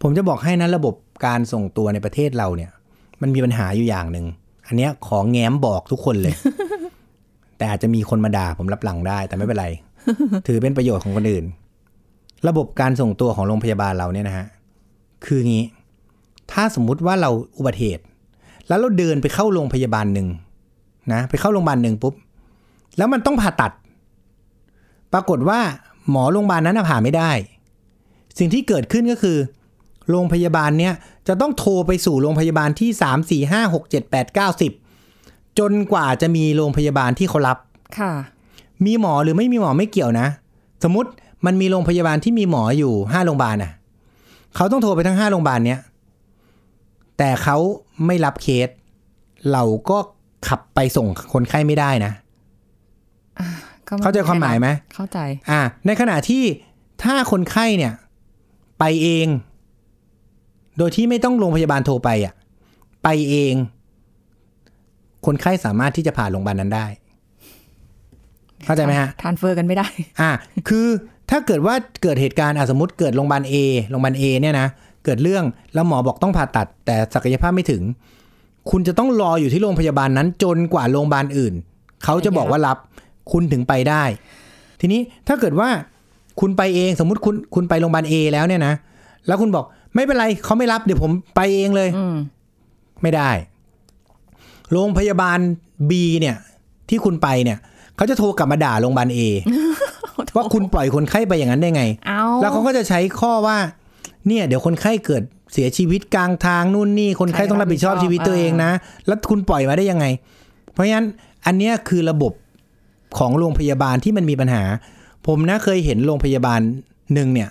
[0.03, 0.95] ผมจะบอกให้นะระบบ
[1.27, 2.71] การส่งตัวในประเทศเราเนี่ย
[3.23, 4.27] มันมีปัญหาอยู่อย่างหนึ่ง
[4.67, 6.35] อันเนี้ยขอแง้มบอกทุกคนเลย
[7.57, 9.67] แต่อาจจะมีคนมาด่าผมรับหลังได้ แต่ไม่เป็นไร
[10.47, 11.45] ถือเป็นประโยชน์ของคนอื่น
[12.49, 14.47] ระบบการส่งตัวของโรงพยาบาลเราเนี่ยนะฮะ
[15.27, 15.65] คืองี้
[16.53, 18.03] ถ้าสมมุติว่าเราอุบัติเหตุ
[18.69, 20.29] แล้วเราเดินไปเข้าโรงพยาบาลหนึ่ง
[21.13, 22.15] นะไปเข้าโรงพยาบาลหนึ่งปุ๊บ
[22.97, 23.73] แล้วมันต้องผ่าตัด
[25.13, 25.61] ปรากฏว่า
[26.11, 27.31] หมอโรงพยาบาลนั้นนะผ่าไม่ได้
[28.39, 29.39] สิ่งที่เกิดขึ้นก็คือ
[30.11, 30.95] โรงพยาบาลเนี้ย
[31.29, 34.61] จะต้องโทรไปสู่โรงพยาบาลที่ 3 4 5 6 7 8 9
[35.01, 37.59] 10 จนกว่าจะมีโรงพยาบาลที่เขารับ
[37.99, 38.13] ค่ะ
[38.85, 40.27] มีหมอหรือไม่มีหมอไม่เกี่ยวนะ
[40.85, 41.11] สมมติ
[41.47, 43.73] มันมีโรงพยาบาลที่มีหมออยู่ห้าโรงพยาบาลน่ะ
[44.57, 45.81] เขาต้องโทรไปทั้งห้าโรงพยาบาลเนี้ย
[47.19, 47.57] แต่เขา
[48.07, 48.69] ไม่รับเคส
[49.53, 49.99] เราก็
[50.49, 52.13] ขับไปส่งคนไข้ไม่ได้นะ
[53.89, 55.19] ก็ไม่เข้าใจความหมายไหมเข้าใจ
[55.51, 56.43] อ่า ในขณะที่
[57.03, 57.93] ถ้าคนไข้เนี่ย
[58.79, 59.27] ไปเอง
[60.79, 62.35] โดยที่ไม่ต้องโรงพยาบาลโทรไปอะ
[63.05, 63.55] ไปเอง
[65.27, 66.87] คนไข้สามารถที่จะผ่านโรงพยาบาลนั้นได้
[68.65, 69.87] เข้าใจไหมฮะทานเฟอร์กันไม่ได้
[70.21, 70.31] อ่า
[70.69, 70.87] คือ
[71.31, 73.55] ถ้าเกิดว่าเกิดเหตุการณ์อะสมมติเกิดโรงพยาบาล A
[73.91, 74.69] โรงพยาบาล A เนี่ยนะ
[75.05, 77.83] เกิดเรื่องแล้วหมอบอกต้องผ่าตัด แต่ศักยภาพไม่ถึง
[78.71, 81.55] คุณจะต้องรออยู่ที่โรงพยาบาลนั้นจนกว่าโรงพยาบาลอื่น
[82.05, 82.79] เขาจะบอกว่ารับ
[83.33, 84.03] คุณถึงไปได้
[84.81, 85.69] ทีนี้ถ้าเกิดว่า
[86.41, 88.75] คุณไปเองสมมุติคุณคุณไปโรงพยาบาล A แล้วเนี่ยนะ
[89.27, 89.65] แล้วคุณบอก
[89.95, 92.17] ไม่เป็นไรเขาไม่รับเดี๋ยวผมไปเองเลยอืม
[93.03, 93.31] ไม่ได้
[94.73, 95.39] โรงพยาบาล
[95.91, 96.37] B เนี่ย
[96.89, 97.59] ที่คุณไปเนี่ย
[97.97, 99.19] เขาจะโทรกลับมาด่าโรงพยาบาล A
[100.37, 103.57] ว่าคุณปล่อยคนไข้ไปอย่างนั้นได้ไงเอาแล้วเขาก็จะใช้ข้อว่า
[104.27, 108.71] เนี่ยเดี๋ยวคนไข้เกิดเสียชีวิตกลางทางนู่นนี่คนไข้ต้องรับผิดชอบชีวิตตัวเองนะ
[109.07, 110.07] แล้วคุณปล่อยมาได้ยังไง
[110.73, 111.07] เพราะฉะนั้น
[111.47, 112.33] อันเนี้ยคือระบบ
[113.19, 114.63] ของโรงพยาบาลที่มันมีปัญหา
[115.27, 116.61] ผมนะเคยเห็นโรงพยาบาล
[117.15, 117.51] หนึ่งเนี่ย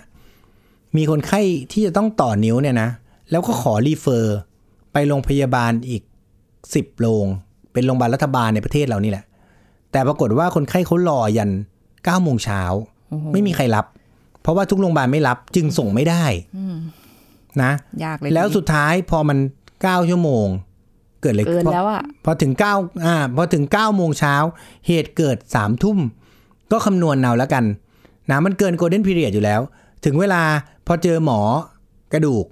[0.96, 1.40] มีคนไข้
[1.72, 2.88] ที่จะต้องต่อนิ้วเนี่ยนะ
[3.30, 4.36] แล้วก็ขอรีเฟอร์
[4.92, 6.02] ไปโรงพยาบาลอีก
[6.74, 7.26] สิบโรง
[7.72, 9.24] เป็นโรงพยาบาลรัฐบาลในประเทศเรานี่แหละ
[9.92, 11.50] แต่ปรากฏว่าคนไข้เขารอยัน
[12.04, 12.62] เก้าโมงเช้า
[13.32, 13.86] ไม่มีใครรับ
[14.44, 16.24] เพราะว่าทุกโรงพยาบาลไม่รับจึงส่งไม่ได้
[17.62, 17.72] นะ
[18.04, 19.38] ยากเลยแล้วสุดท้ายพอมัน
[19.82, 20.46] เก้าชั่วโมง
[21.20, 24.34] เกิดอะไรเกินพอแล้วอะพอถึงเก้าอ่าพอถึงเก้าโมงเช้า
[24.86, 25.98] เหตุเกิดสามทุ่ม
[26.72, 27.64] ก็คำนวณเอาแล้วกัน
[28.30, 29.60] นะมันเกินโกลเด้นพีเรียดอยู่แล้ว
[30.04, 30.42] ถึงเวลา
[30.86, 31.40] พอเจอหมอ
[32.12, 32.44] กระดูก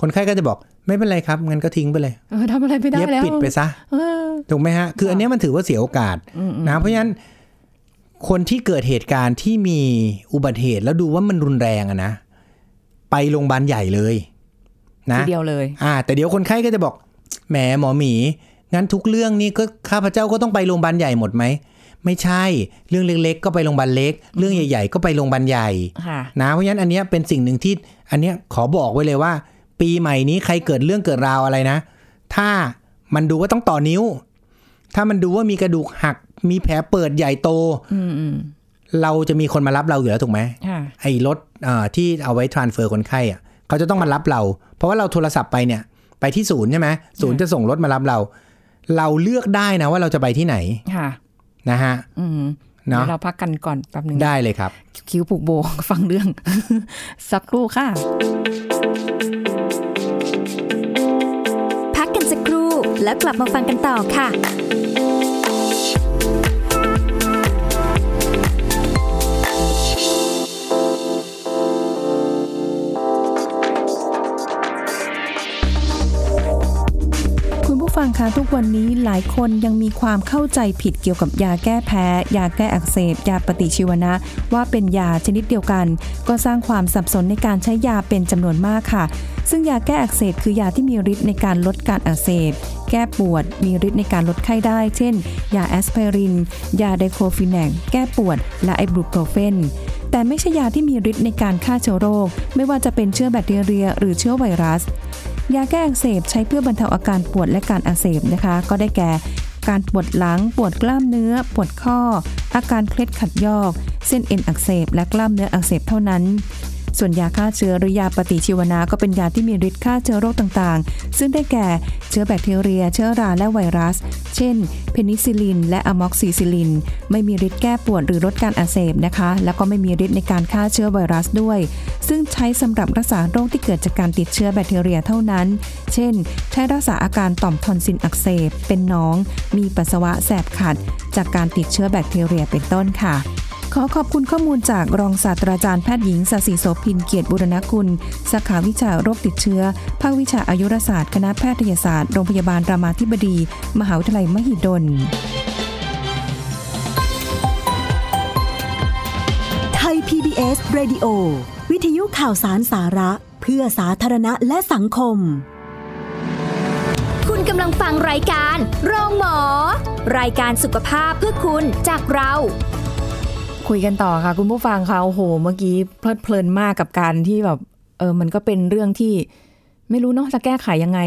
[0.00, 6.16] คนไข้ก็จะบอกไม่เป็นไรครับงั้นก็ทิ้งไปเลยเออทำอะไรไม่ได้เย็บแล้วปิดไปซะเออถูกไหมฮะ คืออันเนี้ยมันถือว่าเสียโอกาส
[6.68, 7.10] นะเพราะฉะนั้น
[8.28, 9.80] คนที่เกิดเหตุการณ์ที่มี
[10.32, 12.12] อุบัติเหตุแล้วดูว่ามันรุนแรงอะนะ
[13.10, 14.14] ไปโรงพยาบาลใหญ่เลย
[15.12, 16.94] นะทีเดียวเลย อ่า แต่เดี๋ยวคนไข้ก็จะบอก
[17.50, 18.12] แหมหมอหมี
[18.74, 21.44] งั้นทุกเรื่องนี้ก็ข้าพเจ้าก็ต้องไปโรงพยาบาลใหญ่หมดไหม
[22.04, 22.44] ไม่ใช่
[22.90, 25.68] เรื่องเล็ก ๆ ก็ไปโรงพยาบาลเล็ก เรื่องใหญ่ ๆ ก็ไปโรงพยาบาลใหญ่
[26.06, 27.74] ค่ะนะเพราะฉะนั้นอันเนี้ยเป็นสิ่งหนึ่งที่
[28.10, 29.32] อันเนี้ยขอบอกไว้เลยว่า
[29.80, 31.78] ปีใหม่นี้ใครเกิดเรื่องเกิดราวอะไรนะ
[32.34, 32.48] ถ้า
[33.14, 34.02] มันดูว่าต้องต่อนิ้ว
[34.94, 36.16] ถ้ามันดูว่ามีกระดูกหัก
[36.50, 37.50] มีแผลเปิดใหญ่โต
[37.94, 38.36] อืมอืม
[39.02, 44.40] เราจะมีคนมารับเราอยู่แล้วถูกไหมค่ะไอ้รถเอ่อที่เอาไว้ transfer คนไข้อะเขาจะต้องมารับเรา
[44.76, 45.82] เพราะว่าเราโทรศัพท์ไปเนี่ย
[46.20, 46.88] ไปที่ศูนย์ใช่ไหม
[47.20, 48.18] ศูนย์จะส่งรถมารับเรา
[48.96, 50.56] เราเลือกได้นะว่าเราจะไปที่ไหน
[50.96, 51.08] ค่ะ
[51.70, 52.42] นะฮะอืม
[52.88, 54.70] เนาะเดี๋ยวเราพักกันก่อนแป๊บหนึ่งได้เลยครับ
[55.10, 55.50] คิ้วผูกโบ
[55.90, 56.28] ฟังเรื่อง
[57.30, 57.86] สักครู่ค่ะ
[61.96, 62.70] พักกันสักครู่
[63.04, 64.28] แล้วกลับมาฟังกันต่อค่ะ
[78.04, 82.06] ฟังคะทุกวันนี้หลายคนยังมีความเข้าใจผิดเกี่ยวกับยาแก้แพ้
[82.36, 84.12] ยาแก้อักเสบ ยาปฏิชีวนะ
[84.54, 85.86] ว่าเป็นยาชนิดเดียวกัน
[86.28, 89.04] ก็สร้างความสับสนในการใช้ยาเป็นจำนวนมากค่ะ
[89.50, 92.52] ซึ่งยาแก้อักเสบคือยาที่มีฤทธิ์ในการลดการอักเสบ
[92.90, 95.14] แก้ปวด มีฤทธิ์ในการลดไข้ได้ เช่น
[95.56, 96.34] ยาแอสไพริน
[96.80, 99.56] ยาไดโคฟิแนกแก้ปวด และไอบูโปรเฟน
[100.10, 104.82] แต่ไม่ใช่ยาที่มีฤทธิ์ในการฆ่าเชื้อโรค ไม่ว่าจะเป็นเชื้อแบคทีเรีย หรือเชื้อไวรัส
[105.54, 109.10] ยาแก้อักเสบใช้เพื่อบรรเทาอาการปวดและการอักเสบนะคะ ก็ได้แก่
[109.68, 112.00] การปวดหลัง ปวดกล้ามเนื้อ ปวดข้อ
[112.54, 113.70] อาการเคล็ดขัดยอก
[114.06, 116.22] เส้นเอ็นอักเสบ และกล้ามเนื้ออักเสบเท่านั้น
[116.98, 121.66] ส่วนยาฆ่าเชื้อหรือยาปฏิชีวนะก็เป็นยาที่มีฤทธิ์ฆ่าเชื้อโรคต่างๆ ซึ่งได้แก่
[122.10, 123.96] เชื้อแบคทีเรีย เชื้อราและไวรัส
[124.36, 124.56] เช่น
[124.92, 126.70] เพนิซิลิน และอะม็อกซิซิลิน
[127.10, 131.58] ไม่มีฤทธิ์แก้ปวดหรือลดการอักเสบนะคะ แล้วก็ไม่มีฤทธิ์ในการฆ่าเชื้อไวรัสด้วย
[132.08, 135.46] ซึ่งใช้สำหรับรักษาโรคที่เกิดจากการติดเชื้อแบคทีเรียเท่านั้น
[135.92, 136.14] เช่น
[136.52, 139.16] ใช้รักษาอาการต่อมทอนซิลอักเสบ เป็นน้อง
[139.56, 140.76] มีปัสสาวะแสบขัด
[141.16, 143.16] จากการติดเชื้อแบคทีเรียเป็นต้นค่ะ
[143.74, 147.88] ขอขอบคุณข้อมูลจากรองศาสตราจารย์แพทย์หญิงสศิโสพินเกียรติบุรณกุล
[148.30, 149.62] สาขาวิชาโรคติดเชื้อ
[150.00, 153.36] ภาควิชาอายุรศาสตร์ คณะแพทยศาสตร์ โรงพยาบาลรามาธิบดี
[153.80, 154.84] มหาวิทยาลัยมหิดล
[159.76, 161.06] ไทย PBS Radio
[161.70, 163.10] วิทยุข่าวสารสาระ
[163.42, 165.16] เพื่อสาธารณะและสังคม
[167.28, 169.38] คุณกำลังฟังรายการ โรงหมอ
[170.18, 172.32] รายการสุขภาพเพื่อคุณจากเรา
[173.68, 177.58] คุยกันต่อค่ะ คุณผู้ฟังค่ะโอ้โห เมื่อกี้เพลิดเพลินมากกับการที่แบบ
[177.98, 179.14] เออมันก็เป็นเรื่องที่
[179.90, 181.00] ไม่รู้เนาะจะแก้ไขยังไง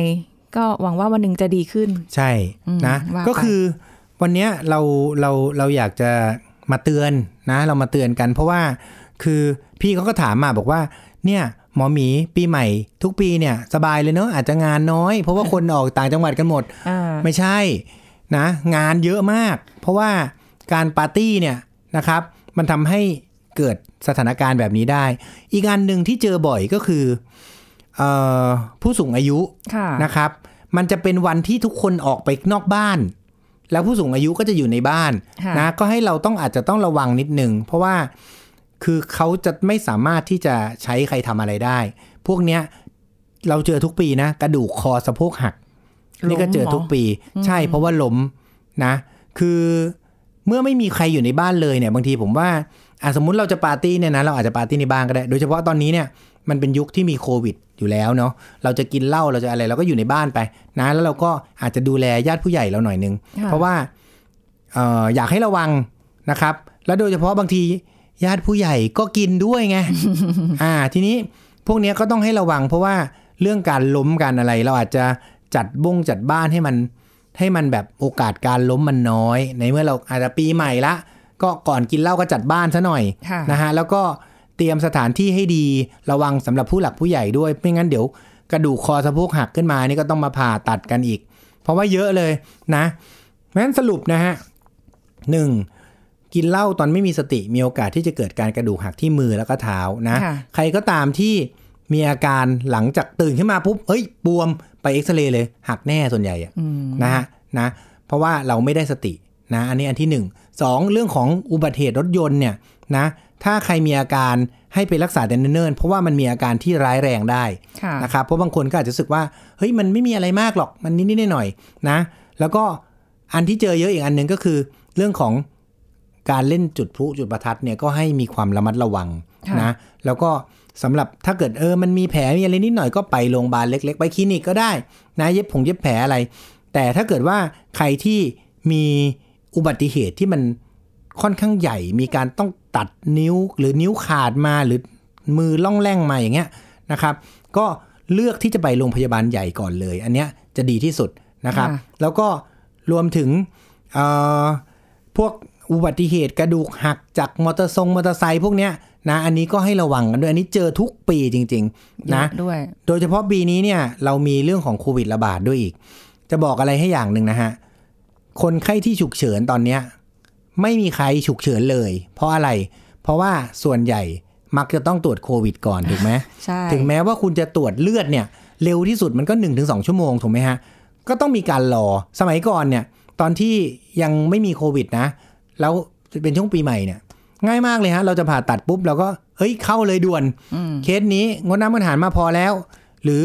[0.55, 2.29] ก็หวังว่าวันหนึ่งจะดีขึ้น ใช่
[2.67, 3.59] อืมนะว่าไปก็คือ
[4.21, 4.79] วันเนี้ยเรา
[5.21, 6.11] เราเราอยากจะ
[6.71, 7.11] มาเตือน
[7.51, 8.61] นะ เรามาเตือนกัน เพราะว่า
[9.23, 9.41] คือ
[9.81, 10.81] พี่เขาก็ถามมาบอกว่า
[11.25, 11.43] เนี่ย
[11.75, 12.65] หมอหมีปีใหม่
[13.03, 17.57] ทุกปีเนี่ย สบายเลยเนอะอาจจะงานน้อย เพราะว่าคนออกต่างจังหวัดกันหมดอ่าไม่ใช่
[18.37, 18.45] นะ
[18.75, 20.09] งานเยอะมาก เพราะว่า
[20.73, 21.57] การปาร์ตี้เนี่ย
[21.97, 22.21] นะครับ
[22.57, 23.01] มันทำให้
[23.57, 23.75] เกิด
[24.07, 25.05] สถานการณ์แบบนี้ได้
[25.53, 27.05] อีกอันหนึ่งที่เจอบ่อยก็คือ
[27.97, 28.01] เอ
[28.45, 28.47] อ
[28.81, 29.39] ผู้สูงอายุ
[29.75, 30.31] ค่ะนะครับ
[30.75, 32.99] มันจะเป็นวันที่ทุกคนออกไปนอกบ้าน
[33.71, 35.11] แล้วผู้สูงอายุก็จะอยู่ในบ้าน
[35.45, 37.95] ค่ะนะก็ให้เราต้องอาจจะต้องระวังนิดนึงเพราะว่า
[38.83, 41.79] คือเขาจะไม่สามารถที่จะใช้ใครทำอะไรได้
[42.27, 42.61] พวกเนี้ย
[43.49, 45.55] เราเจอทุกปีนะ กระดูกคอสะโพกหัก
[46.27, 47.01] นี่ก็เจอทุกปี
[47.45, 48.15] ใช่เพราะว่าล้ม
[48.85, 48.93] นะ
[49.39, 49.61] คือ
[50.47, 52.49] เมื่อไม่มีใครอยู่ในบ้านเลยเนี่ยบางทีผมว่า
[53.03, 56.07] อะสมมุติเราจะปาร์ตี้เนี่ยนะเราอาจจะปาร์ตี้ในบ้านก็ได้ โดยเฉพาะตอนนี้เนี่ย
[56.49, 58.31] มันเป็นยุคที่มีโควิดอยู่แล้วเนาะ
[58.63, 60.39] เราจะกินเหล้าเราจะอะไรเราก็อยู่ในบ้านไป
[60.79, 63.73] นะแล้วเราก็อาจจะดูแลญาติผู้ใหญ่เราหน่อยนึงค่ะเพราะว่า
[64.73, 65.69] เอ่ออยากให้ระวัง
[66.31, 67.63] นะครับ แล้วโดยเฉพาะบางที
[68.25, 69.77] ญาติผู้ใหญ่ก็กินด้วยไง
[70.61, 71.15] อ่าทีนี้
[71.67, 72.95] พวกเนี้ยก็ต้องให้ระวัง เพราะว่า
[73.41, 75.03] เรื่องการล้มกันอะไร เราอาจจะ
[75.55, 76.75] จัดบ้งจัดบ้านให้มัน
[77.39, 80.93] ให้มันแบบโอกาสการล้มมันน้อย ในเมื่อเราอาจจะปีใหม่ละ
[81.41, 84.01] ก็ก่อนกินเหล้าก็จัดบ้านซะหน่อยค่ะนะฮะแล้วก็
[84.57, 85.65] เตรียมสถานที่ให้ดี
[86.11, 88.05] ระวังสำหรับผู้หลักผู้ใหญ่ด้วย ไม่งั้นเดี๋ยว
[88.51, 91.19] กระดูกคอสะโพกหักขึ้นมานี่ก็ต้องมาผ่าตัดกันอีก
[91.61, 92.31] เพราะว่าเยอะเลย
[92.75, 92.83] นะ
[93.47, 94.33] เพราะฉะนั้นสรุปนะฮะ
[95.31, 95.49] หนึ่ง
[96.33, 101.33] กินเหล้าตอนไม่มีสติมีโอกาสที่จะเกิดการกระดูกหักที่มือแล้วก็เท้านะค่ะใครก็ตามที่
[101.93, 104.49] มีอาการหลังจากตื่นขึ้นมาปุ๊บเฮ้ยบวม
[104.81, 107.23] ไปเอ็กซเรย์เลยหักแน่ส่วนใหญ่อะอืมนะฮะ
[107.59, 107.67] นะ
[108.07, 109.13] เพราะว่าเราไม่ได้สติ
[109.55, 110.25] นะอันนี้อันที่หนึ่ง
[110.61, 112.55] สองเรื่องของอุบัติเหตุรถยนต์เนี่ย
[112.97, 113.05] นะ
[113.43, 114.35] ถ้าใครมีอาการ
[114.73, 117.43] ให้ไปรักษาแต่เนิ่นๆเพราะว่ามันมีอาการที่ร้ายแรงได้
[117.81, 119.21] ค่ะนะครับเพราะบางคนก็อาจจะรู้สึกว่า
[119.57, 121.97] เฮ้ยมันไม่มีอะไรมากหรอกมันนิดๆหน่อยๆนะ
[122.39, 122.63] แล้วก็
[123.33, 124.57] อันที่เจอเยอะอีกอันหนึ่งก็คือ
[124.97, 125.33] เรื่องของ
[126.31, 129.07] การเล่นจุดพลุจุดประทัดเนี่ยก็ให้มีความระมัดระวัง
[129.47, 129.71] ค่ะนะ
[130.05, 130.31] แล้วก็
[130.83, 134.71] สำหรับถ้าเกิดเออมันมีแผลมีอะไรนิดหน่อยก็ไปโรงพยาบาลเล็ก ๆ ไปคลินิกก็ได้
[135.19, 136.15] นะเย็บผงเย็บแผลอะไร
[136.73, 137.37] แต่ถ้าเกิดว่า
[137.77, 138.19] ใครที่
[138.71, 138.83] มี
[139.55, 140.41] อุบัติเหตุที่มัน
[141.21, 142.87] ค่อนข้างใหญ่ มีการต้องตัด
[143.17, 144.79] นิ้วหรือนิ้วขาดมาหรือ
[145.37, 146.47] มือล่องแล่งมาอย่างเงี้ย
[146.91, 147.13] นะครับ
[147.57, 147.65] ก็
[148.13, 151.09] เลือกที่จะไปโรงพยาบาลใหญ่ก่อนเลย อันเนี้ยจะดีที่สุด
[151.47, 152.27] นะครับค่ะแล้วก็
[152.91, 153.29] รวมถึง
[153.93, 154.05] เอ่
[154.43, 154.45] อ
[155.17, 155.33] พวก
[155.71, 158.71] อุบัติเหตุกระดูกหักจากมอเตอร์ทรงมอเตอร์ไซค์พวกเนี้ย
[159.09, 165.73] นะ อันนี้ก็ให้ระวังกันด้วย อันนี้เจอทุกปีจริง ๆ นะเยอด้วย โดยเฉพาะปีนี้เนี่ย เรามีเรื่องของโควิดระบาดด้วยอีก
[166.31, 167.51] จะบอกอะไรให้อย่างหนึ่งนะฮะ
[168.41, 169.79] คนไข้ที่ฉุกเฉินตอนเนี้ย
[170.61, 172.49] ไม่มีใครฉุกเฉินเลย เพราะอะไร
[173.03, 173.31] เพราะว่า
[173.63, 174.01] ส่วนใหญ่
[174.57, 176.11] มักจะต้องตรวจโควิดก่อนถูกไหม
[176.45, 178.25] ใช่ถึงแม้ว่าคุณจะตรวจเลือดเนี่ย
[178.63, 180.57] เร็วที่สุดมันก็ 1-2 ชั่วโมงถูกไหมฮะ
[181.07, 181.87] ก็ต้องมีการรอ
[182.19, 182.83] สมัยก่อนเนี่ย
[183.21, 183.55] ตอนที่
[184.01, 185.07] ยังไม่มีโควิดนะ
[185.59, 185.73] แล้ว
[186.23, 186.99] เป็นช่วงปีใหม่เนี่ย
[187.47, 190.23] ง่ายมากเลยฮะ เราจะผ่าตัดปุ๊บเราก็เฮ้ยเข้าเลยด่วน
[190.55, 192.53] อืมเคสนี้งดน้ำอาหารมาพอแล้ว
[193.03, 193.23] หรือ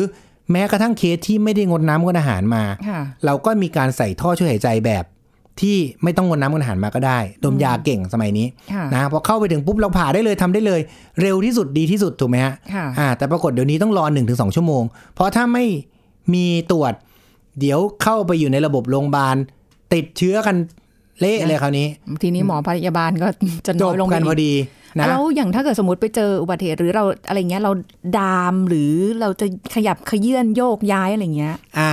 [0.53, 5.05] แม้กระทั่งเคสที่ไม่ได้งดน้ำงดอาหารมาค่ะเราก็มีการใส่ท่อช่วยหายใจแบบ
[5.61, 10.81] ที่ไม่ต้องงดน้ำงดอาหารมาก็ได้ ดมยาเก่งสมัยนี้ค่ะนะพอเข้าไปถึงปุ๊บเราผ่าได้เลยทำได้เลย
[11.21, 14.83] เร็วที่สุดดีที่สุดถูกไหมฮะค่ะอ่าแต่ปรากฏเดี๋ยวนี้ต้องรอ1นถึงสชั่วโมง
[15.15, 15.65] เพราะถ้าไม่
[16.35, 16.93] มีตรวจ
[17.61, 19.37] เดี๋ยวเข้าไปอยู่ในระบบโรงพยาบาล
[19.95, 20.57] ติดเชื้อกัน
[21.21, 21.87] เละเลยคราวนี้
[22.23, 23.29] ทีนี้หมอพยาบาลก็
[23.67, 24.53] จะจน้อบยลงไปกันพอดี
[24.99, 27.73] นะแล้วอย่างถ้าเกิดสมมติไปเจออุบัติเหตุหรือเราอะไรเงี้ยเรา
[28.19, 31.91] ดามหรือเราจะขยับขยื่นโยกย้ายอะไรเงี้ย อ่า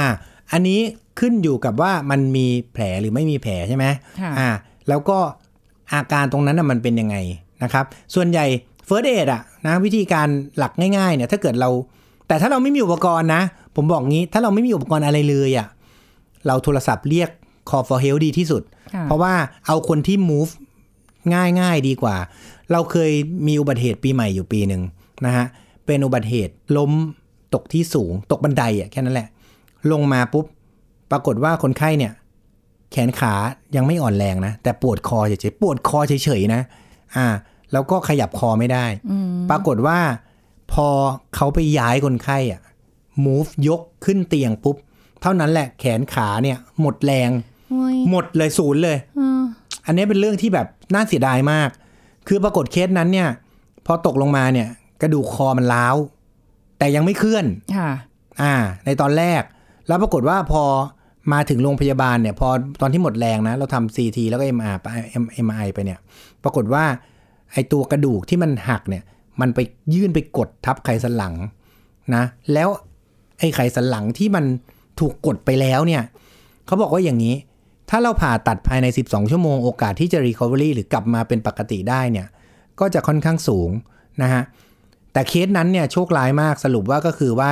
[0.51, 0.79] อันนี้
[1.19, 3.86] ขึ้นอยู่กับว่ามันมีแผลหรือไม่มีแผลใช่ไหม
[4.21, 4.49] ค่ะอ่า
[4.89, 5.17] แล้วก็
[5.93, 7.15] อาการตรงนั้นน่ะมันเป็นยังไง
[7.63, 8.45] นะครับ ส่วนใหญ่
[8.86, 11.69] เฟิร์สเอดอะนะวิธีการหลักง่ายๆเนี่ยถ้าเกิดเรา
[12.27, 13.41] แต่ถ้าเราไม่มีอุปกรณ์นะ
[13.75, 15.67] ผมบอกงี้ถ้าเราไม่มีอุปกรณ์อะไรเลยอะ
[16.47, 17.29] เราโทรศัพท์เรียก
[17.69, 18.70] call for help ดีที่สุดค่ะ
[19.06, 19.34] เพราะว่า
[19.67, 20.51] เอาคนที่ move
[21.34, 22.15] ง่ายง่ายๆดีกว่า
[22.71, 23.12] เราเคย
[23.47, 24.82] มีอุบัติเหตุปีใหม่อยู่ปีหนึ่ง
[25.25, 25.45] นะฮะ
[25.86, 26.91] เป็นอุบัติเหตุล้ม
[27.54, 29.27] ตกที่สูง ตกบันไดอะแค่นั้นแหละ
[29.91, 30.45] ลงมาปุ๊บ
[31.12, 32.13] ปรากฏว่าคนไข้เนี่ย
[32.91, 33.34] แขนขา
[33.75, 36.62] ยังไม่อ่อนแรงนะ แต่ปวดคอเฉยๆ ปวดคอเฉยๆนะ
[37.15, 37.27] อ่า
[37.71, 38.86] แล้วก็ขยับคอไม่ได้
[39.49, 39.99] ปรากฏว่า
[40.73, 40.88] พอ
[41.36, 42.62] เขาไปย้ายคนไข้อะ
[43.25, 44.77] move ยกขึ้นเตียงปุ๊บ
[45.21, 47.50] เท่านั้นแหละแขนขาเนี่ยหมดแรงโอ้ย
[48.10, 49.41] หมดเลยศูนย์เลยอืม
[49.86, 51.69] อันนี้เป็นเรื่องที่แบบน่าเสียดายมาก
[52.27, 53.29] คือปรากฏเคสนั้นเนี่ย
[53.86, 54.67] พอตกลงมาเนี่ย
[55.01, 55.95] กระดูกคอมันร้าว
[56.77, 57.89] แต่ยังไม่เคลื่อนค่ะ
[58.41, 58.53] อ่า
[58.86, 59.41] ในตอนแรก
[59.88, 60.63] แล้วปรากฏว่าพอ
[61.34, 62.49] มาถึงโรงพยาบาลเนี่ย พอ
[62.81, 64.88] ตอนที่หมดแรงนะ เราทำซีทีแล้วก็ MR ไป
[65.45, 65.99] MRI ไปเนี่ย
[66.43, 66.84] ปรากฏว่า
[67.53, 69.03] ไอตัวกระดูกที่มันหักเนี่ย
[69.41, 69.60] มันไป
[69.93, 71.36] ยื่นไปกดทับไขสันหลัง
[72.15, 72.69] นะ แล้ว
[73.39, 74.45] ไอไขสันหลังที่มัน
[74.99, 76.03] ถูกกดไปแล้วเนี่ย
[76.65, 77.36] เขาบอกว่าอย่างนี้
[77.91, 82.27] ถ้าเราผ่าตัดภายใน 12 ชั่วโมงโอกาสที่จะ recovery หรือกลับมาเป็นปกติได้เนี่ย
[82.80, 83.69] ก็จะค่อนข้างสูง
[84.21, 84.43] นะฮะ
[85.13, 87.51] แต่เคสนั้นเนี่ยโชคร้ายมากสรุปว่าก็คือว่า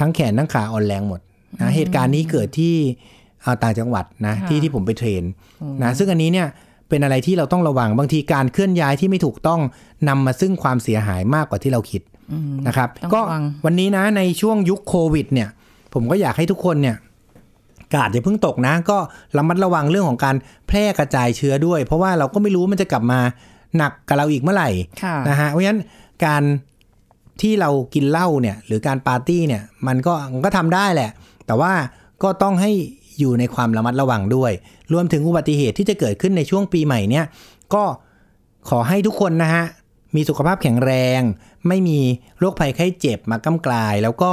[0.00, 1.20] ทั้งแขนทั้งขาอ่อนแรงหมด
[1.60, 2.74] นะเหตุการณ์นี้เกิดที่
[3.44, 5.24] อ่าต่างจังหวัดนะค่ะที่ที่ผมไปเทรน
[5.82, 6.48] นะซึ่งอันนี้เนี่ย
[6.88, 9.60] เป็นอะไรที่เราต้องระวังบางทีการเคลื่อนย้ายที่ไม่ถูกต้อง
[10.08, 15.48] นำมาซึ่งความเสียหายมากกว่าที่เราคิดอืมนะครับต้องก็ระวังวันนี้นะในช่วงยุคโควิดเนี่ย
[15.94, 16.96] ผมก็อยากให้ทุกคนเนี่ย
[17.94, 18.98] กาดอย่าเพิ่งตกนะ ก็
[19.36, 20.36] ระมัดระวังเรื่องของการ
[20.68, 23.20] แพร่กระจายเชื้อด้วย เพราะว่าเราก็ไม่รู้ว่ามันจะกลับมา
[23.76, 24.70] หนักกับเราอีกเมื่อไหร่
[25.02, 25.80] ค่ะนะฮะเพราะฉะนั้น
[26.24, 26.42] การ
[27.40, 31.10] ที่เรากินเหล้าเนี่ยหรือการปาร์ตี้เนี่ยมันก็มันก็ทำได้แหละ
[31.46, 31.72] แต่ว่า
[32.22, 32.70] ก็ต้องให้
[33.18, 34.52] อยู่ในความระมัดระวังด้วย
[34.92, 37.24] รวมถึงอุบัติเหตุที่จะเกิดขึ้นในช่วงปีใหม่เนี่ย
[37.74, 37.84] ก็
[38.70, 39.64] ขอให้ทุกคนนะฮะ
[40.14, 41.20] มีสุขภาพแข็งแรง
[41.68, 41.98] ไม่มี
[42.38, 44.32] โรคภัยไข้เจ็บมากำกลาย แล้วก็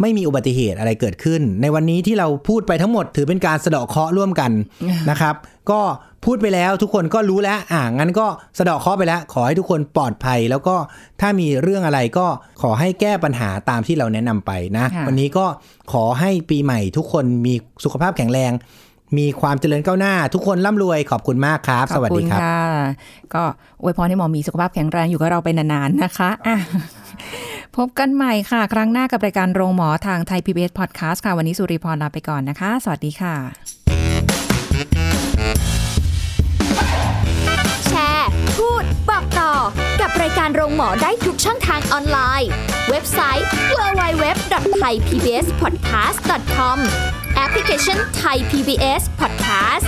[0.00, 4.50] ไม่มีอุบัติเหตุอะไรเกิดขึ้น ในวันนี้ที่เราพูดไปทั้งหมดถือเป็นการสะเดาะเคราะห์ร่วมกัน
[5.10, 5.34] นะครับ
[5.70, 5.80] ก็
[6.24, 8.26] พูดไปแล้วทุกคนก็รู้แล้วอ่างั้นก็
[8.58, 10.76] สะเดาะเคราะห์ไปแล้ว ขอให้ทุกคนปลอดภัย แล้วก็
[11.20, 12.26] ถ้ามีเรื่องอะไรก็
[12.62, 15.46] ขอให้แก้ปัญหาตามที่เราแนะนำไปนะค่ะวันนี้ก็
[15.92, 17.54] ขอให้ปีใหม่ทุกคนมี
[17.84, 18.52] สุขภาพแข็งแรง
[19.18, 22.60] มีความเจริญก้าวหน้า ทุกคนร่ำรวยขอบคุณมากครับ สวัสดีครับขอณค่ะ
[23.34, 23.42] ก็
[23.82, 26.56] อวยพรให้หมอมีสุขภาพแข็งแรงอยู่กับเราไปนานๆนะคะอะ
[27.76, 33.34] พบกันใหม่ค่ะ ครั้งหน้ากับรายการโรงหมอทางไทย PBS Podcast ค่ะ วันนี้สุริพรลาไปก่อนนะคะ สวัสดีค่ะ
[37.88, 39.52] แชร์ พูด บอกต่อ
[40.00, 42.48] กับรายการโรงหมอได้ทุกช่องทางออนไลน์
[42.90, 43.46] เว็บไซต์
[43.78, 46.78] www.thaipbspodcast.com
[47.36, 49.84] แอปพลิเคชัน Thai PBS Podcast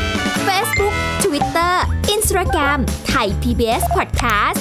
[0.47, 0.95] Facebook
[1.25, 1.75] Twitter
[2.15, 2.79] Instagram
[3.13, 4.61] Thai PBS Podcast